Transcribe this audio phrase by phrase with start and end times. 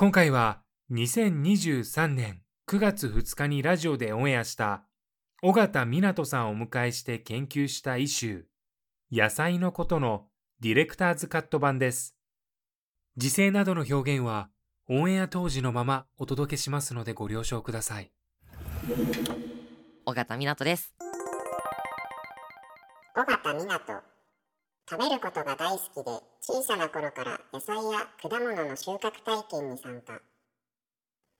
[0.00, 0.62] 今回は
[0.92, 4.86] 2023年9月2日にラジオでオンエアした
[5.42, 10.24] 尾形湊さんをお迎えして研究したイシュー野菜のことの
[10.60, 12.16] ディレクターズカット版です。
[13.18, 14.48] 時勢などの表現は
[14.88, 18.10] オンエア当時のままお届けしますのでご了承ください。
[20.06, 20.94] 尾形湊です。
[23.18, 24.09] 尾形湊
[24.90, 26.10] 食べることが大好きで
[26.40, 30.20] 小さな頃から野菜や果物の収穫体験に参加。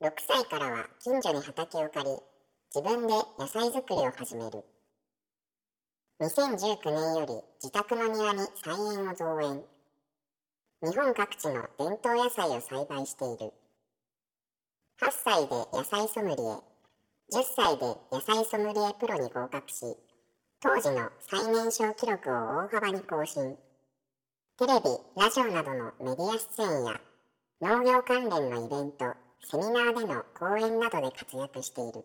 [0.01, 2.17] 6歳からは近所に畑を借り
[2.73, 4.63] 自分で野菜作りを始める。
[6.21, 9.65] 2019年より自宅の庭に菜園を造園。
[10.85, 13.53] 日本各地の伝統野菜を栽培している。
[15.03, 16.63] 8歳で野菜ソムリエ10
[17.57, 19.97] 歳で野菜ソムリエプロに合格し
[20.63, 23.57] 当時の最年少記録を大幅に更新
[24.59, 27.01] テレビラジオなどのメディア出演や
[27.63, 29.07] 農業関連のイベント
[29.43, 32.05] セミナーでの講演などで活躍している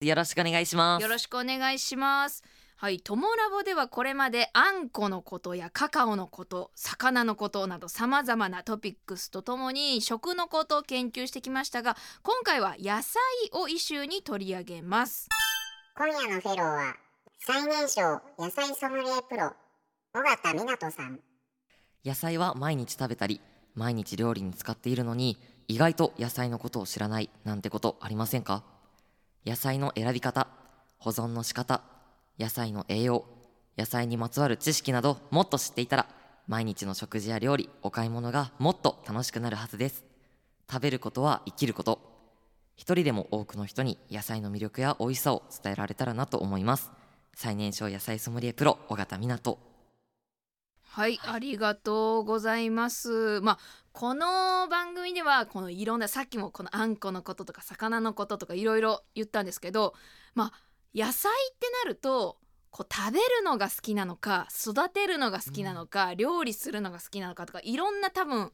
[0.00, 2.42] よろしくお願いしますよろしくお願いします。
[2.76, 13.20] はい、トモラボではこれまであんこのことやカカオのこと、魚のことなどさまざまなトピックスとともに食のことを研究してきましたが、今回は野菜
[13.52, 15.28] をイシューに取り上げます。
[15.94, 16.96] 今夜のフェローは
[17.44, 19.52] 最年少野菜ソムリエプロ
[20.14, 21.18] 尾形湊さん。
[22.04, 23.40] 野菜は毎日食べたり
[23.74, 25.36] 毎日料理に使っているのに
[25.66, 28.62] 意外と野菜のことを知らないなんてことありませんか？
[29.44, 30.46] 野菜の選び方
[30.98, 31.82] 保存の仕方
[32.38, 33.24] 野菜の栄養
[33.76, 36.06] 野菜にまつわる知識などもっと知っていたら
[36.46, 40.04] 毎日の食事や料理お買い物がもっと楽しくなるはずです。
[40.70, 41.98] 食べることは生きること。
[42.76, 46.92] 一人でも多くの人に野菜の魅力や美味しさを伝えられたらなと思います。
[47.34, 49.58] 最年少野菜ソムリエプロ尾形湊
[50.84, 53.40] はい、ありがとうございます。
[53.40, 53.58] まあ
[53.92, 59.94] この番組ではこのいろんなさっきもこのあんこのこととか魚のこととかいろいろ言ったんですけど、
[60.34, 60.52] まあ
[60.94, 62.36] 野菜ってなると
[62.70, 68.52] こう食べるのが好きなのか育てるのが好きなのか、料理するのが好きなのかとかいろんな多分好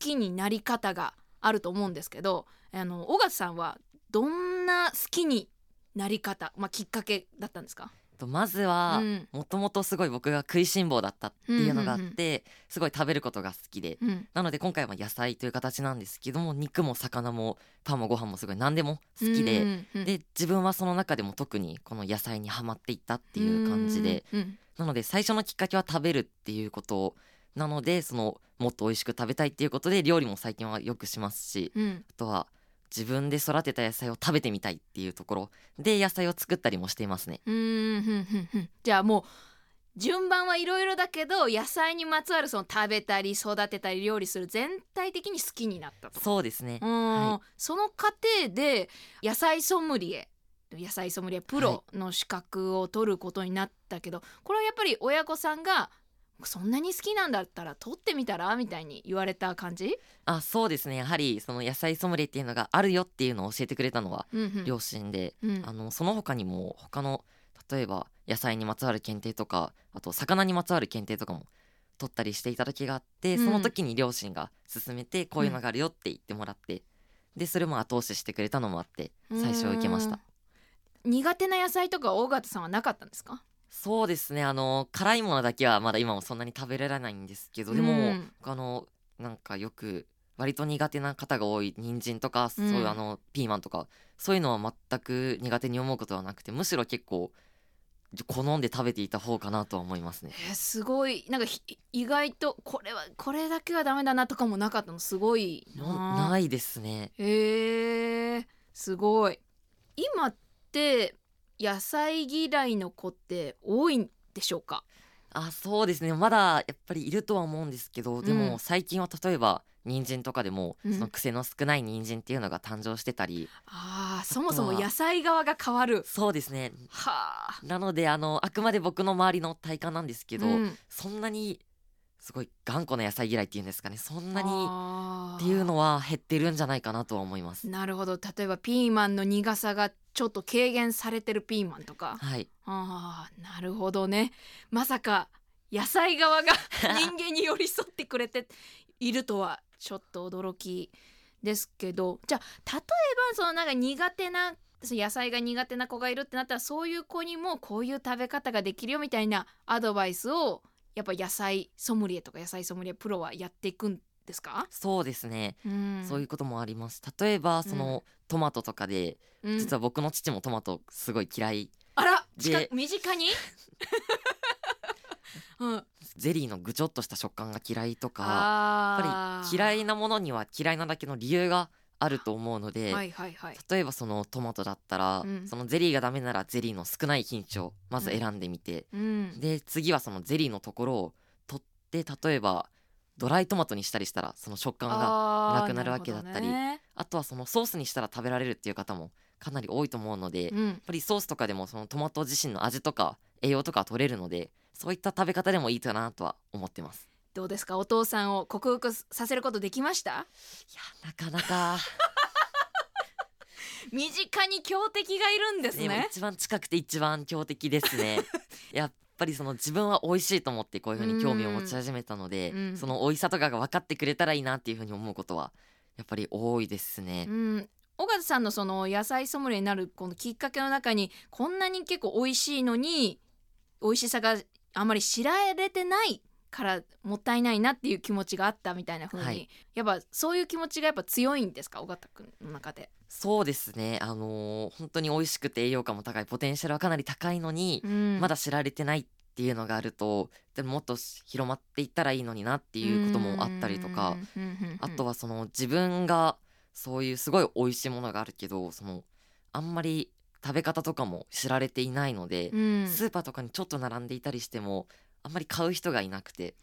[0.00, 3.78] きになり方があると思うんですけど、あの尾形さんは
[4.10, 5.48] どんな好きに
[5.94, 7.92] なり方、まあきっかけだったんですか？
[8.18, 9.28] とまずはうん。
[9.32, 24.58] もともとすごい僕が食いしん坊だったっていうのがあって、すごい食べることが好きで、うん、なので今回は野菜という形なんですけども肉も魚もパンもご飯もすごい何でも好きで、うんうんで自分はその中でも特にこの野菜にはまっていったっていう感じで、うんうん。
[24.78, 27.14] なので最初のきっかけは食べるっていうこと
[27.56, 32.04] なのでそのもっと美味しく食べたいっていうことで料理も最近はよくしますしうん。
[32.08, 32.46] あとは
[32.94, 37.40] 自分で育てた野菜を食べてみたいっていうところで野菜を作ったりもしていますね。
[37.46, 39.24] うーんふんふんふんじゃあもう
[39.98, 46.20] 順番はいろいろだけど野菜にまつわるその食べたり育てたり料理する全体的に好きになったと。
[46.20, 46.86] そうですねう。
[46.86, 48.12] んはその過
[48.42, 48.88] 程で
[49.22, 50.28] 野菜ソムリエ
[50.72, 55.90] 野菜ソムリエプロの資格を取ることになったけど、これはやっぱり親御さんが
[56.44, 58.54] そんなに好きなんだったら取ってみたら？
[58.56, 60.96] みたいに言われた感じ、あそうですね。
[60.96, 64.64] やはりその野菜ソムリエっていうのがあるよっていうのを教えてくれたのはうんうん。
[64.64, 65.62] 両親で、うん。
[65.66, 67.24] あのその他にも他の
[67.70, 71.46] 例えば野菜にまつわる検定とかあと魚にまつわる検定とかも
[71.98, 73.44] 取ったりしていた時があって、うん。
[73.44, 76.82] その時に両親が勧めてこういうのがあるよって言ってもらって、
[77.36, 80.20] でそれも後押ししてくれたのもあって最初受けました。
[81.04, 83.42] 苦手な野菜とか大型さんはなかったんですか？
[83.70, 84.44] そうですね。
[84.44, 88.32] あの辛いものだけはまだ今もそんなに食べられないんですけどでも、うん。
[88.42, 88.86] あの
[89.18, 90.06] なんかよく
[90.36, 97.32] 割と苦手な方が多い人参とか、そういううんあのピーマンとかそういうのは全く苦手に思うことはなくてむしろ結構
[98.26, 100.32] 好んで食べていた方かなとは思いますね。
[100.48, 101.24] えーすごい。
[101.28, 101.60] なんかひ
[101.92, 106.28] 意外とこれはこれだけはダメだなとかもなかったのすごいな。
[106.30, 107.12] ないですね。
[107.18, 109.38] へえすごい。
[109.96, 110.36] 今っ
[110.72, 111.16] て
[111.60, 114.84] 野菜嫌いの子って多いんでしょうか？
[115.30, 116.14] あそうですね。
[116.14, 118.38] まだやっぱりいるとは思うんですけどでうん。
[118.38, 120.94] も最近は例えば人参とかでもうん。
[120.94, 126.02] その癖の少ない人参っていうのが誕生してたり、あーそもそも野菜側が変わる。
[126.06, 126.72] そうですね。
[126.90, 127.60] はあ。
[127.62, 130.78] なのであのあくまで僕の周りの体感なんですけど、うん。
[130.88, 131.60] そんなに
[132.28, 133.96] すごい頑固な野菜嫌いっていうんですかね。
[133.96, 134.50] そんなに
[135.36, 137.66] っていうのは減ってるんじゃないかなとは思います。
[137.66, 138.18] なるほど。
[138.18, 142.18] 例えばピーマンの苦さがちょっと軽減されてるピーマンとか。
[142.20, 144.32] はい、あーなるほどね。
[144.70, 145.30] まさか
[145.72, 146.52] 野菜側が
[147.00, 148.46] 人間に寄り添ってくれて
[149.00, 150.90] いるとはちょっと驚き
[151.42, 152.20] ですけど。
[152.26, 160.62] じゃあ例えばそのなんか苦手な野菜が苦手な子がいるってなったらそういう子にもこういう食べ方ができるよみたいなアドバイスを
[160.98, 167.00] やっぱ野菜ソムリエとか野菜ソムリエプロはやっていくんですか、そうですね、うん、そういうこともあります。
[167.20, 169.58] 例えばその、トマトとかでうん。
[169.60, 171.70] 実は僕の父もトマトすごい嫌い。
[171.94, 172.26] あら
[172.72, 173.28] 身近に？
[175.60, 175.86] うん。
[176.16, 183.56] ゼリーのぐちょっとした食感が嫌いとかやっあぱり嫌いなものには嫌いなだけの理由があると思うので、はいはいはい。
[183.70, 185.48] 例えばそのトマトだったら、うん。
[185.48, 189.40] そのゼリーがダメならゼリーの少ない品種をまず選んでみて、うん。
[189.40, 191.12] で次はそのゼリーのところを
[191.46, 192.68] 取って例えば
[193.16, 196.82] ドライトマトにしたりしたらその食感がなくなるわけだったりなるほどね。
[196.94, 207.07] あとはそのソースにしたら食べられるっていう方もかなり多いと思うので、やっうんぱりソースとかでもそのトマト自身の味とか栄養とか取れるのでそういった食べ方でもいいかなとは思ってます
[207.38, 207.78] どうですか？
[207.78, 210.10] お父さんを克服させることできました？
[210.10, 210.26] いや
[211.06, 211.78] なかなか。
[213.92, 216.08] 身近に強敵がいるんですね。
[216.10, 218.18] 一番近くて一番強敵ですね。
[218.72, 222.76] やっぱりその自分は美味しいと思ってこういうふうに興味を持ち始めたので、うん。
[222.76, 225.52] その美味しさとかが分かってくれたらいいなっていうふうに思うことは
[225.96, 227.26] やっぱり多いですね。
[227.28, 227.32] う。
[227.32, 227.70] ん。
[227.98, 233.20] 尾形さんのその野菜ソムリエになるこのきっかけの中にこんなに結構美味しいのに
[233.80, 234.36] 美味しさが
[234.74, 239.48] あまり知られてないからもったいないなっていう気持ちがあったみたいな風に、はい。
[239.74, 242.90] やっぱそういう気持ちがやっぱ強いんですか尾形くんの中で？
[243.08, 243.98] そうですね。
[244.02, 248.18] あのー本当に美味しくて栄養価も高いポテンシャルはかなり高いのに、うん。
[248.20, 254.16] まだ知られてないっていうのがあるとでももっと広まっていったらいいのになっていうこともあったりとか
[254.80, 256.36] あとはその自分が
[256.74, 259.04] そういうすごい美味しいものがあるけどその
[259.52, 260.10] あんまり
[260.44, 262.88] 食べ方とかも知られていないので、うん。
[262.88, 264.88] スーパーとかにちょっと並んでいたりしても
[265.22, 266.54] あんまり買う人がいなくて。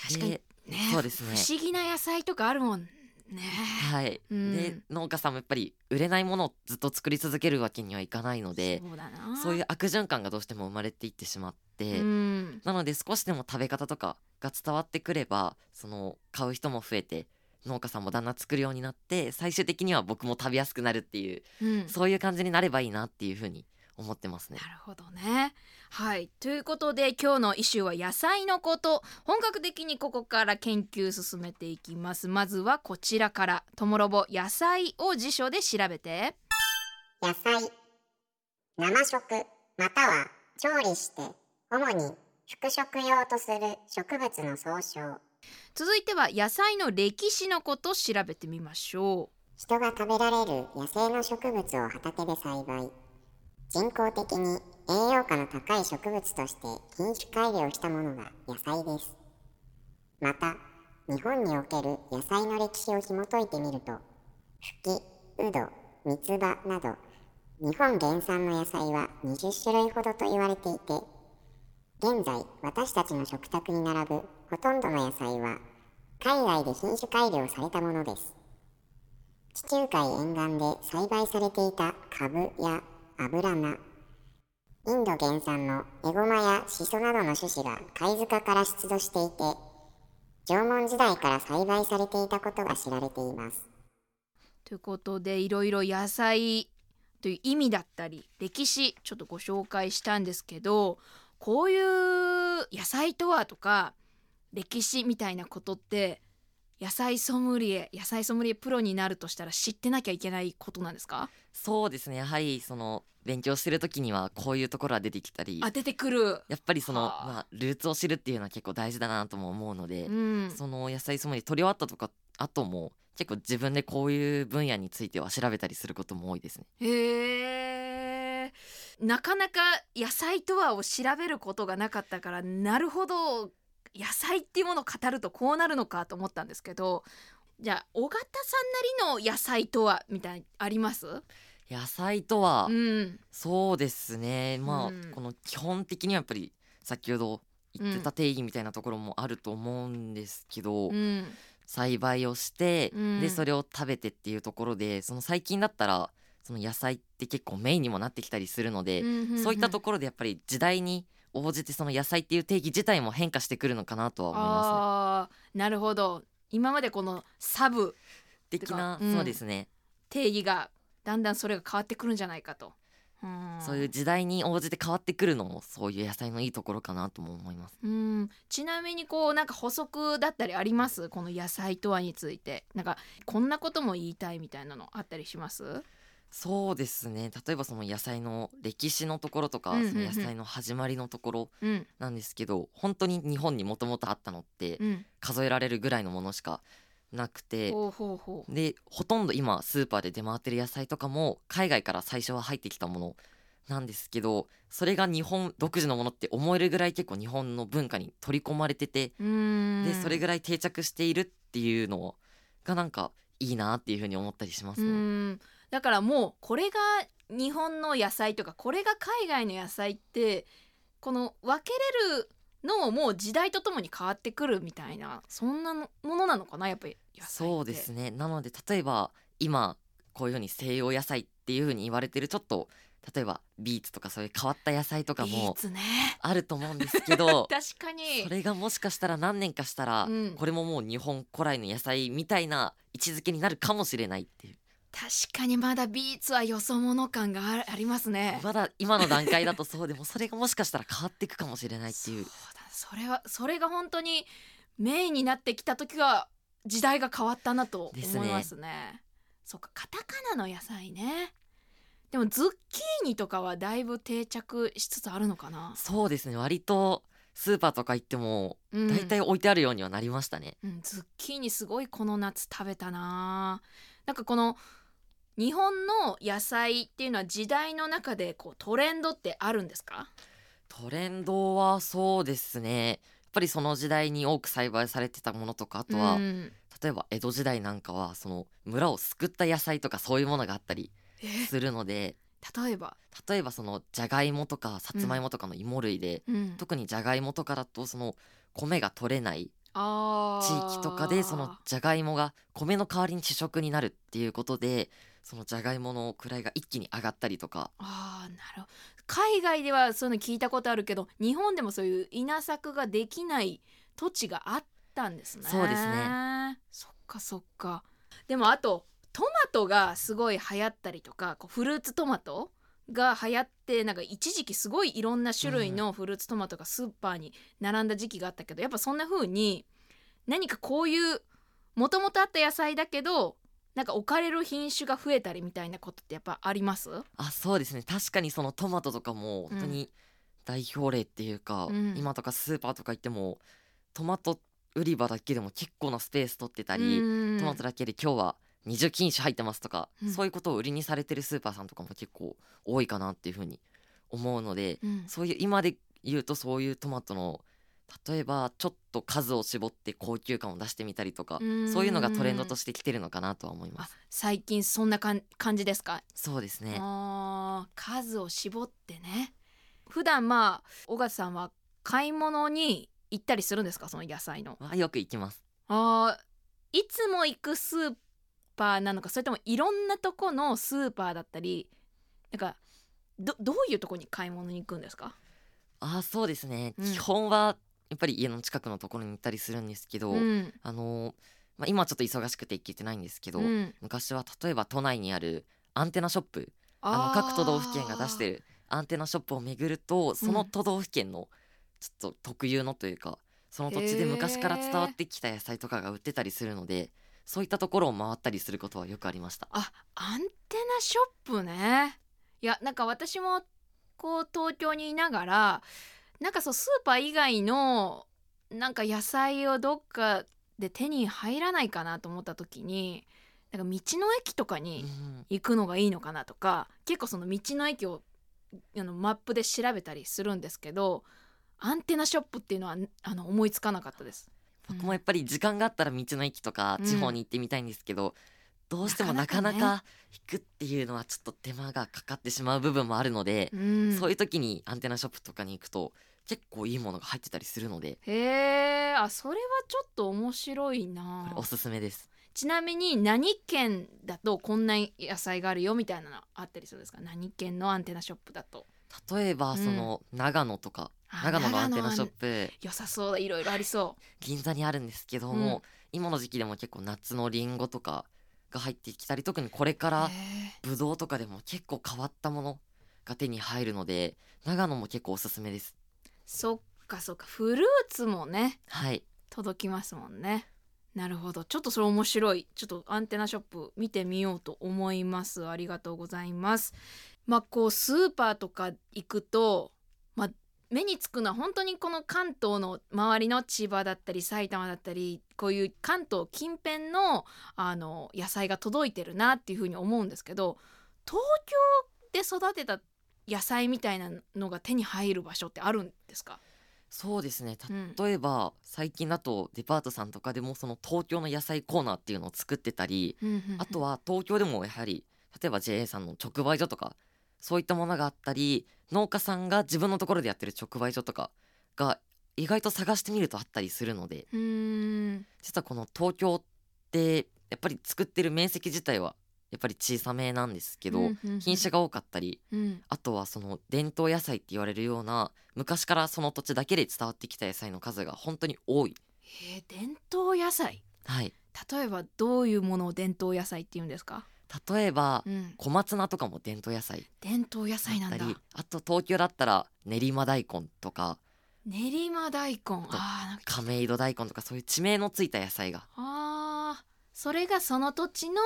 [0.00, 0.30] 確かに。
[0.32, 1.36] でねそうですね。
[1.36, 3.42] 不思議な野菜とかあるもんね。
[3.90, 4.56] はい、うん。
[4.56, 9.36] で農家さんもやっぱり売れないものをずっと作り続けるわけにはいかないのでそうだな。
[9.36, 12.60] そういう悪循環がどうしても生まれていってしまって、うん。
[12.64, 17.26] なので少しでも食べ方とかが伝わってくればその買う人も増えて
[17.64, 21.88] 農家さんもだんだん作るようになって最終的には僕も食べやすくなるっていううん。
[21.88, 23.64] そういう感じになればいいなっていうふうに
[23.96, 24.58] 思ってますね。
[24.60, 24.68] な。
[24.68, 25.54] るほどね。
[25.90, 26.28] はい。
[26.40, 29.02] ということで今日のイシューは野菜のこと。
[29.24, 32.28] 本格的にここから研究進めていきます。
[32.28, 36.36] まずはこちらから「ともろぼ野菜」を辞書で調べて。
[37.22, 37.72] 野菜
[38.76, 39.22] 生食
[39.78, 41.22] または調理して
[41.70, 42.14] 主に
[42.46, 45.20] 副食用とする植物の総称。
[45.74, 52.90] 続いては野菜の歴史のこと調べてみましょ人が食べられる野生の植物を畑で栽培。
[53.70, 56.60] 人工的に栄養価の高い植物として
[56.96, 59.16] 品種改良したものが野菜です。
[60.20, 60.56] また
[61.08, 64.00] 日本における野菜の歴史を紐解いてみるとフ
[64.84, 65.68] キ、ウド、
[66.04, 66.94] ミツバなど
[67.60, 70.94] 日本原産の野菜は20種類ほどと言われていて
[71.98, 75.58] 現在私たちの食卓に並ぶほとんどの野菜は
[76.22, 78.36] 海外で品種改良されたものです。
[79.52, 82.82] 地中海沿岸で栽培されていたカブや
[83.18, 83.76] アブラナ
[84.88, 89.42] インド原産のエゴマやシソなどの種子が貝塚から出土していて
[90.46, 93.68] 縄文時代から栽培されていたことが知られています。
[94.64, 96.68] ということでいろいろ野菜
[97.20, 100.98] という意味だったり歴史ちょっとご紹介したんですけど
[101.40, 103.92] こういう野菜とはとか
[104.52, 106.22] 歴史みたいなことって
[106.80, 111.30] 野菜ソムリエ野菜ソムリエプロになるとしたら知ってなきゃいけないことなんですか？
[111.52, 112.16] そうですね。
[112.16, 117.26] やはりその勉強してる時にはこういうところは出てきたりあ出てくる、やっぱりその、はあ。
[117.26, 126.66] まあ、ルーツを知るっていうのは結構大事だなとも思うので、うん、その野菜ソムリエ取り終わったとか後も結構自分でこういう分野については調べたりすることも多いですね。
[126.80, 128.52] へえ
[129.00, 129.60] なかなか
[129.96, 133.50] 野菜とはを調べることがなかったからなるほど
[133.94, 137.04] 野菜っていうものを語るとこうなるのかと思ったんですけど
[137.60, 141.22] じゃあ尾形さんなりの野菜とはみたいなあります？
[141.70, 143.18] 野菜とは、うん。
[143.32, 144.58] そうですね。
[144.58, 145.10] まあ、うん。
[145.10, 146.52] この基本的にはやっぱり
[146.82, 147.42] 先ほど
[147.74, 151.24] 言ってた定義みたいなところもあると思うんですけど、うん。
[151.66, 153.20] 栽培をして、うん。
[153.20, 156.10] でそれを食べてっていうところでその最近だったら
[156.44, 159.02] その野菜って結構メインにもなってきたりするので、
[159.42, 161.04] そういったところでやっぱり時代に
[161.36, 165.56] 応じてその野菜っていう定義自体も変化してくるのかなとは思います。
[165.56, 165.60] ね。
[165.60, 166.22] なるほど。
[166.50, 167.96] 今までこのサブ
[168.50, 169.14] 的な、うん。
[169.14, 169.68] そうですね。
[170.08, 170.70] 定義が
[171.04, 172.72] だんだんそれが変わってくるんじゃないかと。
[173.22, 173.58] うん。
[173.60, 177.78] そういう時代に応じて変わってくるのもそういう野菜のいいところかなとも思います。
[177.82, 178.30] うん。
[178.48, 181.08] ちなみにこうなんか補足だったりあります？
[181.08, 182.64] この野菜とはについて。
[182.74, 185.82] なんかこんなことも言いたいみたいなのあったりします？
[186.38, 187.30] そうですね。
[187.46, 189.92] 例えばその野菜の歴史のところとか、うんうんうん。
[189.92, 191.86] その野菜の始まりのところうん。
[191.98, 195.06] なんですけど本当に日本にもともとあったのってうん。
[195.18, 196.60] 数えられるぐらいのものしか
[197.10, 198.54] なくて、ほうほうほう。
[198.54, 203.16] でほとんど今スーパーで出回ってる野菜とかも海外から最初は入ってきたもの
[203.66, 209.84] なんですけどそれが日本独自のものって思えるぐらい結構日本の文化に取り込まれてて、うん。
[209.86, 212.14] でそれぐらい定着しているっていうの
[212.62, 215.38] がなんかいいなっていうふうに思ったりしますうね。
[215.70, 216.78] んだからもうこれが
[217.30, 220.46] 日本の野菜とかこれが海外の野菜って
[221.00, 221.72] この分け
[222.08, 222.30] れる
[222.64, 227.32] のももう時代とともに変わってくるみたいなそんなのものなのかなやっぱり野菜って。
[227.32, 228.10] そうですね。
[228.10, 229.76] なので例えば今
[230.12, 232.68] こういうふうに西洋野菜っていうふうに言われてるちょっと
[233.14, 235.56] 例えばビーツとかそういう変わった野菜とかも
[236.20, 238.24] あると思うんですけど 確かに。
[238.24, 240.34] それがもしかしたら何年かしたら、うん。
[240.36, 244.56] これももう日本古来の野菜みたいな位置づけになるかもしれないっていう
[244.98, 248.40] 確かにまだビーツはよそ者感があありますね。
[248.42, 252.24] まだ今の段階だとそうでもそれがもしかしたら変わっていくかもしれないっていう。
[252.24, 254.24] そうだそれはそれが本当に
[254.78, 256.28] メインになってきた時は
[256.64, 259.02] 時代が変わったなと思いますね。
[259.44, 261.34] そっかカタカナの野菜ね。
[262.10, 266.36] でもズッキーニとかはだいぶ定着しつつあるのかな、そうですね。
[266.36, 268.88] 割とスーパーとか行ってもうん。
[268.88, 273.60] 大体置いてあるようにはなりましたね、うん、ズッキーニすごいこの夏食べたな。
[274.06, 274.56] なんかこの
[275.38, 280.08] 日本の野菜っていうのは時代の中でこうトレンドってあるんですか？
[280.68, 282.88] トレンドはそうですね。
[282.88, 282.98] やっ
[283.32, 286.52] ぱりその時代に多く栽培されてたものとかあとは、うん。
[286.82, 290.90] 例えば江戸時代なんかはその村を救った野菜とかそういうものがあったり
[291.22, 291.26] え？
[291.46, 292.16] するので
[292.54, 292.96] 例えば、
[293.28, 298.14] 例えばそのじゃがいもとかさつまいもとかの芋類で、うん、特にじゃがいもとかだとその
[298.52, 304.90] 米が取れないあ地ー域とかでそのじゃがいもが米の代わりに主食になるっていうことで
[305.26, 307.72] そのじゃがいもの位が一気に上がったりとか。
[307.78, 308.66] あーなるほど。
[309.08, 313.60] 海外ではそういうの聞いたことあるけど日本でもそういう稲作ができない
[313.96, 314.64] 土地があっ
[314.94, 315.42] たんですね。
[315.48, 316.60] そうですね。
[316.70, 317.82] そっかそっか。
[318.28, 322.52] でもあとトマトがすごい流行ったりとかこうフルーツトマト
[322.92, 329.66] が流行ってなんか一時期すごいいろんな種類のフルーツトマトがスーパーに並んだ時期があったけどやっぱそんな風に
[330.28, 331.20] 何かこういう
[331.74, 333.34] もともとあった野菜だけど
[333.76, 336.90] なんか置かれる品種が増えたりみたいなことってやっぱあります？
[337.18, 337.82] あそうですね。
[337.82, 339.90] 確かにそのトマトとかも本当に
[340.44, 341.94] 代表例っていうか、うん。
[341.96, 343.38] 今とかスーパーとか行っても
[343.92, 344.40] トマト
[344.74, 347.38] 売り場だけでも結構なスペース取ってたり、うん。
[347.38, 350.10] トマトだけで今日は20品種入ってますとか、うん。
[350.10, 353.60] そういうことを売りにされてるスーパーさんとかも結構多いかなっていうふうに
[354.08, 355.04] 思うので、うん。
[355.06, 357.42] そういう今で言うとそういうトマトの
[358.08, 361.72] 例えばちょっと数を絞って高級感を出してみたりとかうん。
[361.72, 366.80] そういうのがトレンドとしてきてるのかなとは思いまあす最近そんなかん感じですか、そうですね。
[367.74, 369.34] 数を絞ってね。
[369.88, 371.52] 普段まあ尾形さんは
[371.84, 373.88] 買い物に行ったりするんですか？
[373.88, 374.56] その野菜の。
[374.60, 375.44] はよく行きます。
[375.68, 377.94] あーいつも行くスー
[378.56, 381.68] パーなのかそれともいろんなとこのスーパーだったり
[382.32, 382.56] なんか
[383.18, 385.14] どどういうとこに買い物に行くんですか？
[385.78, 386.92] あそうですね、うん。
[386.92, 387.56] 基本は
[387.88, 390.52] やっぱり家の近くのところに行ったりするんですけど、うん。
[390.62, 391.14] あのー
[391.58, 393.74] まあ、今ちょっと忙しくて行けてないんですけど、うん。
[393.80, 401.28] 昔は例えば都内にあるアンテナショップあの各都道府県が出してるアンテナショップを巡るとその都道府県の
[401.80, 403.18] ちょっと特有のというか
[403.50, 406.90] その土地で昔から伝わってきた野菜とかが売ってたりするので
[407.24, 409.48] そういったところを回ったりすることはよくありました。
[409.50, 411.98] あアンテナショップね。
[412.40, 413.42] いやなんか私も
[413.96, 415.62] こう東京にいながら
[416.20, 418.06] なんかそうスーパー以外の
[418.50, 420.24] なんか野菜をどっか
[420.58, 423.06] で手に入らないかなと思った時に
[423.52, 428.02] なんか道の駅とかうにん行くのがいいのかなとか結構その道の駅を
[428.76, 431.04] あのマップで調べたりするんですけど
[431.58, 434.30] アンテナショップっていうのはあの思いつかなかったです。
[434.68, 438.14] 僕もやっぱり時間があったら道の駅とかうん地方に行ってみたいんですけど、
[438.68, 443.96] どうしてもななかなか引くっていうのはちょっと手間がかかってしまう部分もあるので、うん。
[443.98, 445.92] そういう時にアンテナショップとかに行くと
[446.28, 447.98] 結構いいものが入ってたりするので。
[448.00, 448.94] へえ。
[448.94, 452.10] あそれはちょっと面白いこなれおすすめです。
[452.34, 456.98] ちなみに何県だとこんな野菜があるよみたいなのあったりするんですか？
[457.00, 458.66] 何県のアンテナショップだと。
[459.12, 459.58] 例えばうん。
[459.58, 462.50] その長野とか、あ長野のアンテナショップ。
[462.62, 463.18] 良さそうだ。
[463.18, 468.04] いろいろありそ銀座にあるんですけども、今の時期でも結構夏のリンゴとか
[468.50, 470.10] が入ってきたり特にこれかうら
[470.62, 472.58] ブドウとかでも結構変わったもの
[473.04, 475.74] が手に入るので長野も結構おすすめです。
[476.24, 477.26] そっかそっか。
[477.26, 479.02] フルーツもねはい。
[479.30, 480.46] 届きますもんね。
[480.94, 481.44] なるほど。
[481.44, 482.46] ちょっとそれ面白い。
[482.54, 485.46] ちょっとアンテナショップ見てみようと思います。
[485.46, 486.72] ありがとうございます。
[487.26, 489.75] まあこうスーパーとか行くとまあ
[490.70, 500.58] 目につくのは本当にこの関東の周りの千葉だったり埼玉だったりこういう関東近辺のあの野菜が届いてるなっていうふうに思うんですけど
[501.06, 501.56] 東京
[502.12, 502.80] で育てた
[503.28, 506.38] 野菜みたいなのが手に入る場所ってあるんですか、
[506.88, 507.58] そうですね。
[507.68, 507.94] うん。
[507.96, 513.16] 例えば最近だとデパートさんとかでもその東京の野菜コーナーっていうのを作ってたり
[513.58, 515.04] あとは東京でもやはり
[515.40, 516.96] 例えば JA さんの直売所とか
[517.40, 521.30] そういったものがあったり農家さんが自分のところでやってる直売所とか
[521.76, 521.98] が
[522.36, 524.26] 意外と探してみるとあったりするので
[525.42, 526.42] 実はこの東京っ
[526.90, 529.14] てやっぱり作ってる面積自体は
[529.50, 531.40] やっぱり小さめなんですけど、うんうんうん。
[531.40, 532.82] 品種が多かったりうん。
[532.88, 538.94] あとはその伝統野菜って言われるような昔からその土地だけで伝わってきた野菜の数が本当に多い。
[539.54, 540.82] えー伝統野菜。
[541.04, 541.32] はい。
[541.70, 544.26] 例えばどういうものを伝統野菜って言うんですか、
[544.68, 547.06] 例えばうん、小松菜とかも伝統野菜。
[547.20, 548.26] 伝統野菜なんだ。
[548.54, 551.18] あと東京だったら練馬大根とか。
[551.66, 552.60] 練馬大根。
[552.90, 555.86] あ亀戸大根とかそういう地名のついた野菜が。
[555.96, 558.40] あーそれがその土地の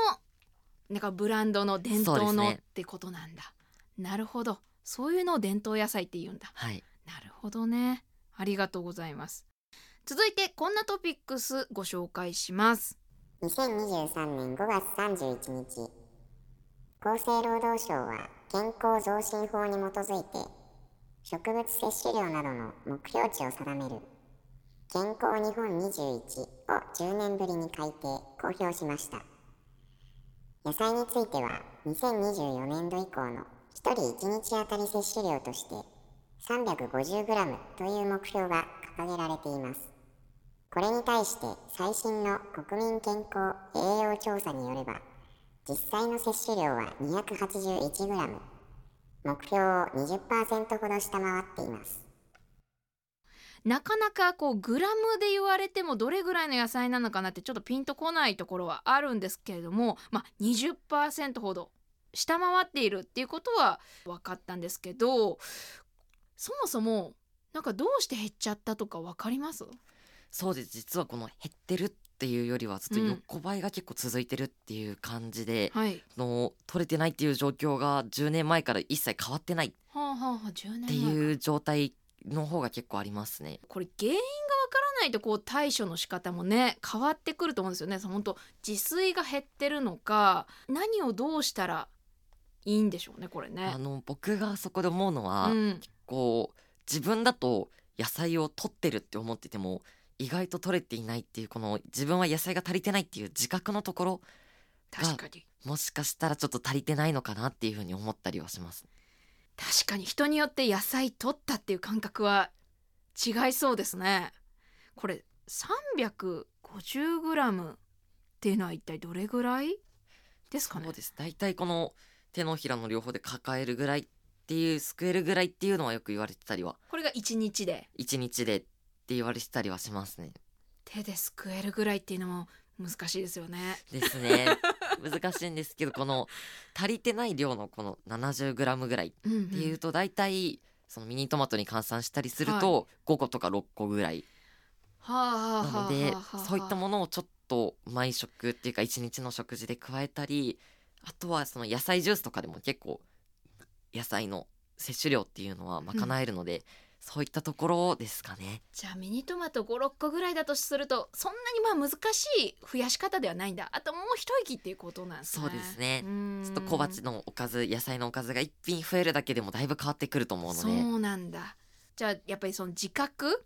[0.89, 3.53] なんかブランドの伝統の、ってことなんだ。
[3.99, 4.61] なるほど。
[4.85, 6.51] そういうのを伝統野菜って言うんだ。
[6.55, 6.83] はい。
[7.07, 8.05] なるほどね。
[8.37, 9.45] ありがとうございます。
[10.07, 12.99] 続いてこんなトピックスご紹介します
[13.43, 15.91] 2023年5月31日。
[17.01, 20.29] 厚生労働省は健康増進法に基づいて
[21.23, 23.97] 植物摂取量などの目標値を定める
[24.93, 28.03] 健康日本21を10年ぶりに改定
[28.39, 29.23] 公表しました。
[30.63, 35.77] 野菜については2024年度以降の1人1日あたり摂取量として
[36.47, 38.67] 350g という目標が
[38.99, 40.00] 掲げられています。
[40.73, 45.01] これに対して最新の国民健康栄養調査によれば
[45.69, 48.39] 実際の摂取量は 281g
[49.25, 52.01] 目標を20%ほど下回っています。
[53.65, 61.71] なかなかこうグラムで言われてもどれぐらいの野菜なのかなってちょっとピンとこないところはあるんですけれども、まあ、20%ほど
[62.15, 65.39] 下回っているっていうことは分かったんですけど
[66.37, 67.13] そもそも
[67.53, 69.67] なんかどうして減っちゃったとか分かります？
[70.31, 81.95] そうです実はこの減ってるっていうよりはずっと横ばいが結構続いてるっていう感じで、はいの取れてないっていう状況が10年前から一切変わってないっはあはあはあ10年前ていう状態
[82.27, 83.61] の方が結構ありますね。
[83.69, 84.23] これ原因がわ
[84.69, 87.99] からないとこう対処の仕方もね変わってくると思うんですよね。
[87.99, 91.89] 本当自炊が減ってるのか何をどうしたら
[92.65, 93.79] いいんでしょうねこれねあ。
[93.79, 99.83] の僕がそこで思うのは、うん、こう自分だと野菜を取ってるって思ってても
[100.21, 104.21] 意外と取れていないっていうこの自分は野菜が足りてないっていう自覚のところ
[104.91, 105.47] 確かに。
[105.65, 108.85] もしかしたらちょっと足りてないのかなっていうふうに思ったりはします。
[109.57, 112.51] 確かに人によって野菜取ったっていう感覚は
[113.27, 114.33] 違いそうですね。
[114.95, 117.77] これ 350g っ
[118.41, 119.79] ていうのは一体どれぐらい？
[120.51, 120.87] ですかね。
[120.87, 121.15] そうです。
[121.17, 121.95] 大体この
[122.33, 124.07] 手のひらの両方で抱えるぐらいっ
[124.47, 126.77] ていうすくえるぐらいっていうのはよく言われてたりは。
[126.91, 128.65] これが1日で？1日で
[129.11, 130.33] って言われてたりはしますね。
[130.85, 133.77] 手ですくえるぐらいっていうのも難しいですよね。
[133.91, 134.47] ですね。
[135.03, 136.29] 難しいんですけどこの
[136.77, 144.25] 足りてない量のこの 70g ぐらいっうんうんていうと大体そのミニトマトに換算したりすると5個とか6個ぐらい
[145.01, 146.15] はあはあはあなので
[146.47, 150.61] そういったものをちょっと毎食っていうか1日の食事で加えたり
[151.03, 153.01] あとはその野菜ジュースとかでも結構
[153.93, 154.47] 野菜の
[154.77, 156.63] 摂取量っていうのは賄えるので、
[157.01, 158.63] そういったところですかね。
[158.73, 163.71] じゃあミニトマト56個ぐらいだとするとそんなにまあ難しい増やし方ではないんだ。
[163.73, 165.43] あともう一息っていうことなんですね。
[165.43, 166.03] そうですね。
[166.05, 166.43] うん。
[166.45, 171.57] ちょっと小鉢のおかず野菜のおかずが一品増えるだけでもだいぶ変わってくると思うのそでうなんだ。
[171.97, 173.45] じゃあやっぱりその自覚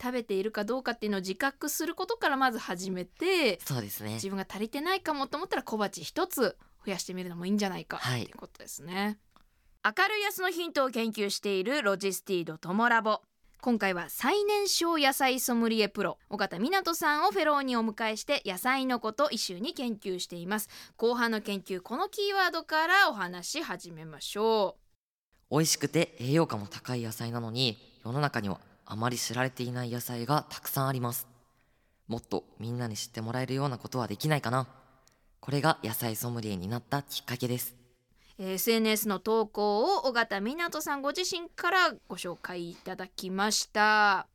[0.00, 4.14] 食べているかどうかっていうのを自覚することからまず始めてそうですね。
[4.14, 8.22] 自分が足りてないかもと思ったら小鉢一つ増やしてみるのもいいんじゃないか、はい。
[8.22, 9.18] っていうことですね
[9.86, 13.20] 明るい安のヒントを研究しているロジスティードトモラボ。
[13.60, 16.18] 今回は最年少野菜ソムリエプロ。
[16.28, 20.68] 尾形湊さんをフェローにお迎えして野菜のこと一緒に研究しています。
[20.96, 24.74] 後半の研究このキーワードからお話し始めましょ
[25.52, 25.54] う。
[25.54, 31.28] 美味しくて栄養価も高い野菜なのに世の中にはあまり知られていない野菜がたくさんあります。
[32.08, 34.66] もっとみんなに知ってもらえるようなことはできないかな。
[35.38, 37.85] これが野菜ソムリエになったきっかけです。
[38.38, 44.26] えー SNS の投稿を尾形湊さんご自身からご紹介いただきました。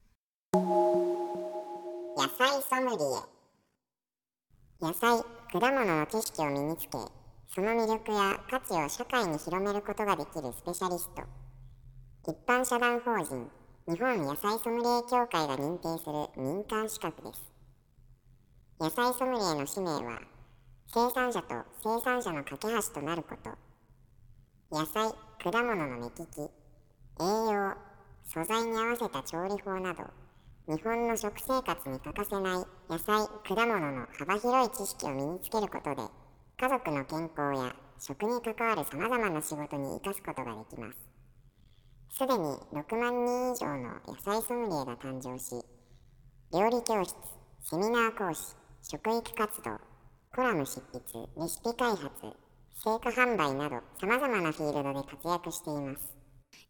[0.54, 0.60] 野
[2.36, 3.08] 菜ソムリエ。
[4.82, 6.98] 野菜果物の知識を身につけ
[7.54, 11.22] その魅力や価値を社会に広めることができるスペシャリスト。
[12.32, 13.52] 一般社団法人
[13.88, 17.54] 日本野菜ソムリエ協会が認定する民間資格です。
[18.80, 20.22] 野菜ソムリエの使命は
[20.88, 23.71] 生産者と生産者の架け橋となること。
[24.72, 25.12] 野菜
[25.44, 26.48] 果物の目利き栄
[27.20, 27.76] 養
[28.24, 30.06] 素材に合わせた調理法など
[30.66, 36.02] 日本の食生活に欠かせない野菜果物の幅広い知識を身につけることで
[36.58, 42.18] 家族の健康や食に関わるさまざまな仕事に生かすことができます。
[42.18, 42.40] すでに
[42.72, 45.52] 6万人以上の野菜ソムリエが誕生し
[46.54, 47.14] 料理教室
[47.62, 49.72] セミナー講師食育活動
[50.34, 52.08] コラム執筆レシピ開発
[52.84, 56.16] 成果販売などさまざまなフィールドで活躍しています。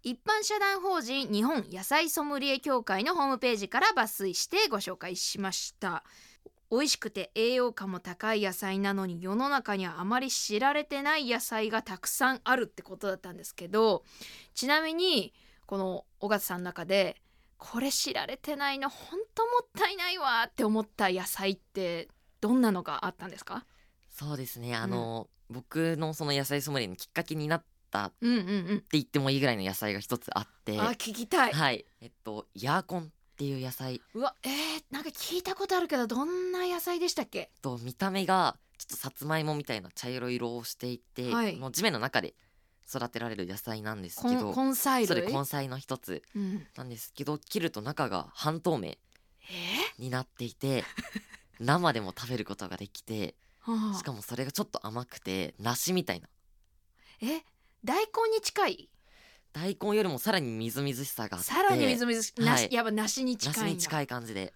[0.04, 6.04] 一般社団法人日本野菜ソムリエ協会のホームページから抜粋してご紹介しました。
[6.69, 14.04] 美味しくて栄養価も高い野菜なのに世の中にはあまり知られてない野菜がたくさんあるってことだったんですけど
[14.54, 15.34] ちなみに
[15.65, 17.15] この尾形さんの中で
[17.58, 23.65] これ知られてないのほんともったいないわって思った野菜ってどんなのがあったんですか？
[24.10, 24.76] そうですね。
[24.76, 28.40] あの、僕のその野菜ソムリエのきっかけになったってうんうん。
[28.40, 28.42] う
[28.76, 30.80] ん言ってもいいぐらいの野菜が一つあって。
[30.80, 31.86] あ聞きたい、はい。
[32.02, 33.06] えっとヤーコンっ
[33.38, 34.02] ていう野菜。
[34.14, 37.52] うわえー、なんか聞いたことあるけどどんな野菜でしたっけ？
[37.62, 41.56] と見た目がちょっとさつまいもみたいな茶色い色をしていて、はい。
[41.56, 42.34] もう地面の中で
[42.88, 45.08] 育てられる野菜なんですこけどん根菜類？
[45.08, 48.98] それ根菜の一つうん、なんですけど切ると中が半透明え
[49.98, 50.84] になっていて
[51.60, 53.97] 生でも食べることができてーはあ。
[53.97, 56.28] しかもそれがちょっと甘くて梨みたいな。
[57.21, 57.43] え
[57.84, 58.89] 大根に近い？
[59.54, 61.52] 大根よりもさらにみずみずしさがあって。
[61.52, 62.50] さらにみずみずしい、はい。
[62.63, 64.54] 梨やっぱ梨に近い梨に近い感じで。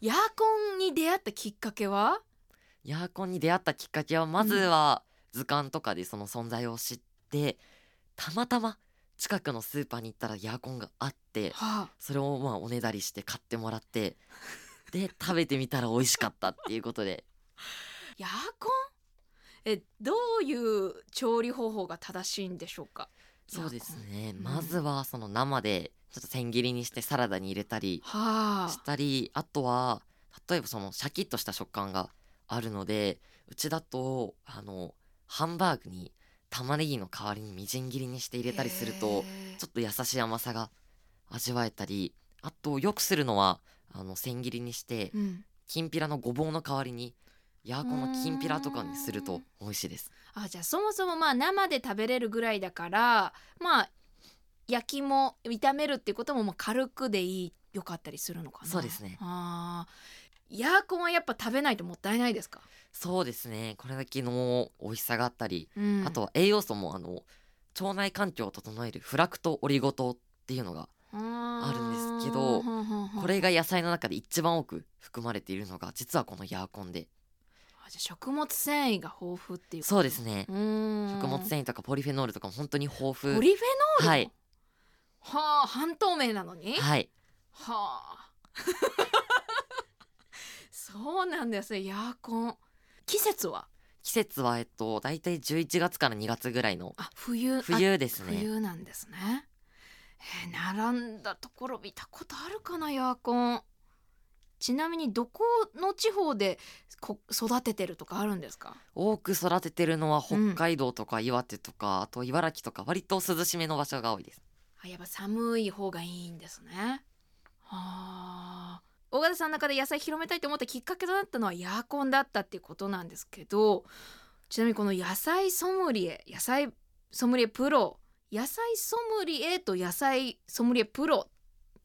[0.00, 0.44] ヤーコ
[0.76, 2.20] ンに出会ったきっかけは？
[2.84, 7.58] ヤーコンに出会ったきっかけはまずは図鑑とかでその存在を知って
[8.16, 8.78] たまたま
[9.18, 11.90] 近くのスーパーに行ったらヤーコンがあってはあ。
[11.98, 14.16] それをまあおねだりして買ってもらって
[14.92, 17.24] で食べてみたら美味しかったっていうことで
[18.18, 18.70] ヤーコン？
[19.64, 23.08] えどういう調理方法が正しいんでしょうか？
[23.46, 24.34] そうですね。
[24.36, 28.70] うんまずはその生でちょっと千切りにしてサラダに入れたりはあ。
[28.70, 30.02] したりあとは
[30.48, 32.10] 例えばそのシャキッとした食感が
[32.46, 34.94] あるのでうちだとあの
[35.26, 36.12] ハンバーグに
[36.50, 39.24] 玉ねぎの代わりにみじん切りにして入れたりすると
[39.58, 40.70] ちょっと優しい甘さが
[41.30, 43.60] 味わえたりあとよくするのは
[43.92, 45.44] あの千切りにしてうん。
[45.66, 47.14] きんぴらのごぼうの代わりに
[47.64, 50.10] ヤーコンのきんぴらとかにすると美味しいです。
[50.34, 53.90] あじゃあそもそもまあ生で食べれるぐらいだからまあ
[54.68, 58.70] 焼きも炒めるっていうこともまあ軽くでいいよかったりするのかな。
[58.70, 59.18] そうですね。
[59.20, 59.92] あー。
[60.50, 63.74] ヤーコンはやっぱ食べないともったいないですか、そうですね。
[63.76, 66.04] これだけの美味しさがあったりうん。
[66.06, 67.22] あとは栄養素もあの
[67.80, 70.16] 腸内環境を整えるフラクトオリゴ糖っ
[70.46, 72.62] ていうのがあるんですけど
[73.20, 77.08] これがが野菜の中で一番多く含まれているのが実はこのヤーコンで
[77.96, 80.34] 食物繊維が豊富っていうそうですね。
[80.34, 83.34] ね食物繊維とかポリフェノールとかも本当に豊富。
[83.34, 83.64] ポリフェ
[84.00, 84.32] ノールはい。
[85.20, 86.74] はあ半透明なのに？
[86.74, 87.10] はい。
[87.52, 88.30] はあ。
[90.70, 91.84] そうなんですね。
[91.84, 92.56] ヤーコン。
[93.06, 93.68] 季節は？
[94.02, 97.60] 季節はえっと大体11月から2月ぐらいのあ冬。
[97.60, 98.36] 冬ですね。
[98.36, 99.48] あ冬なんですね。
[100.44, 103.62] えー並んだところ見たことあるかなヤーコン
[104.58, 105.44] ちなみにどこ
[105.76, 106.58] の地方で
[107.00, 108.76] こ育ててるとかあるんですか？
[108.94, 114.42] 多く育ててるのはうん北海道とか岩手とか、あと茨城とか割と涼しめの場所が多いです。
[114.82, 117.04] あやっぱ寒い方がいいんですね。
[117.60, 118.82] はあ。
[119.10, 123.84] 大形さんの中で野菜広めたいと思ったきっかけとなったのはヤーコンだったっていうことなんですけど
[124.50, 126.68] ちなみにこの野菜ソムリエ野菜
[127.10, 127.98] ソムリエプロ
[128.30, 131.26] 野菜ソムリエと野菜ソムリエプロ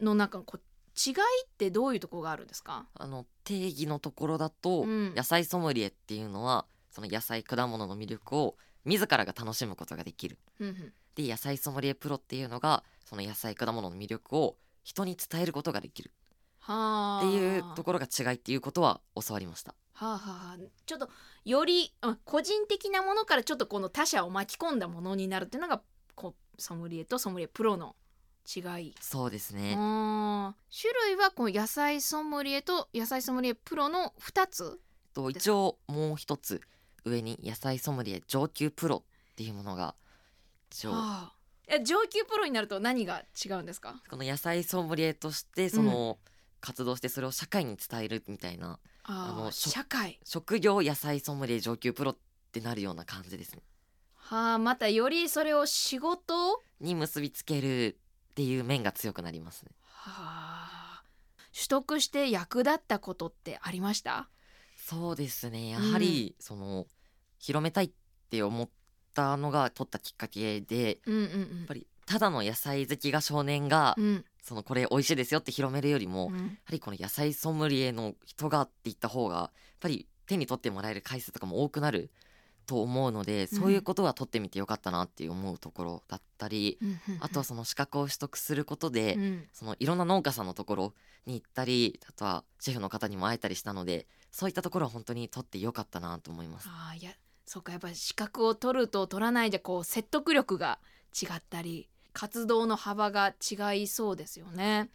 [0.01, 0.61] の中のこう
[0.95, 2.85] 違いってどういうところがあるんですか？
[2.93, 5.13] あの定義のところだと、うん。
[5.15, 10.37] 野菜ソムリエっていうのはその野菜果物の魅力を自らが楽しむことができる。
[10.59, 10.93] うんうん。
[11.15, 16.11] で野菜ソムリエプロっていうのがその野菜果物の魅力を人に伝えることができる。
[16.59, 17.27] はあ。
[17.27, 19.73] っていうところが違いっていうことは教わりました。
[19.93, 20.57] はあはあはあ。
[20.85, 21.09] ちょっと
[21.45, 25.81] よりうん個人的なものからちょっとこの他者を巻き込んだものになるっていうのが
[26.15, 27.95] こうソムリエとソムリエプロの
[28.55, 28.95] 違い。
[28.99, 29.73] そうですね。
[29.75, 34.79] 種類はこの野菜ソムリエと野菜ソムリエプロの2つ。
[35.13, 36.61] と一応もう一つ
[37.05, 39.95] 上に野菜ソムリエ上級プロっていうものが
[40.71, 41.33] 一応はあ。
[41.67, 44.01] え上級プロになると何が違うんですか？
[44.09, 46.17] この野菜ソムリエとしてその、
[46.59, 50.19] 活動してそれを社会に伝えるみたいなあの社会。
[50.25, 52.17] 職業野菜ソムリエ上級プロっ
[52.51, 53.61] てなるような感じですね。
[54.15, 56.61] はあまたよりそれを仕事？
[56.79, 57.97] に結びつける
[58.33, 59.71] っていう面が強くなりますね。
[59.83, 61.03] はあ。
[61.53, 64.27] 取得して役立ったことってありました？
[64.75, 65.69] そうですね。
[65.69, 66.87] やはり、その
[67.37, 67.91] 広めたいっ
[68.31, 68.69] て思っ
[69.13, 71.61] たのが取ったきっかけでやうんうん。
[71.65, 74.03] っぱりただの野菜好きが少年が、うん。
[74.05, 76.47] うんそのこれ美味しいですよって広めるよりも、やうん。
[76.47, 82.11] はりこの野菜ソムリエの人がって言った方がやっぱり手に取ってもらえる回数とかも多くなる
[82.65, 90.93] と思うので、そういうことは取ってみてよかったなって思うところだったり、うんあとはその資格を取得することで、うんそのいろんな農家さんのところ
[91.25, 96.67] に行ったりあとはシェフの方にも会えたりしたのでそういったところは本当に取ってよかったなと思います。
[96.69, 97.11] ああいや
[97.45, 100.79] そうかやっぱり資格を取ると取らないでこう説得力が
[101.13, 104.89] 違ったり活動の幅が違いそうですよね。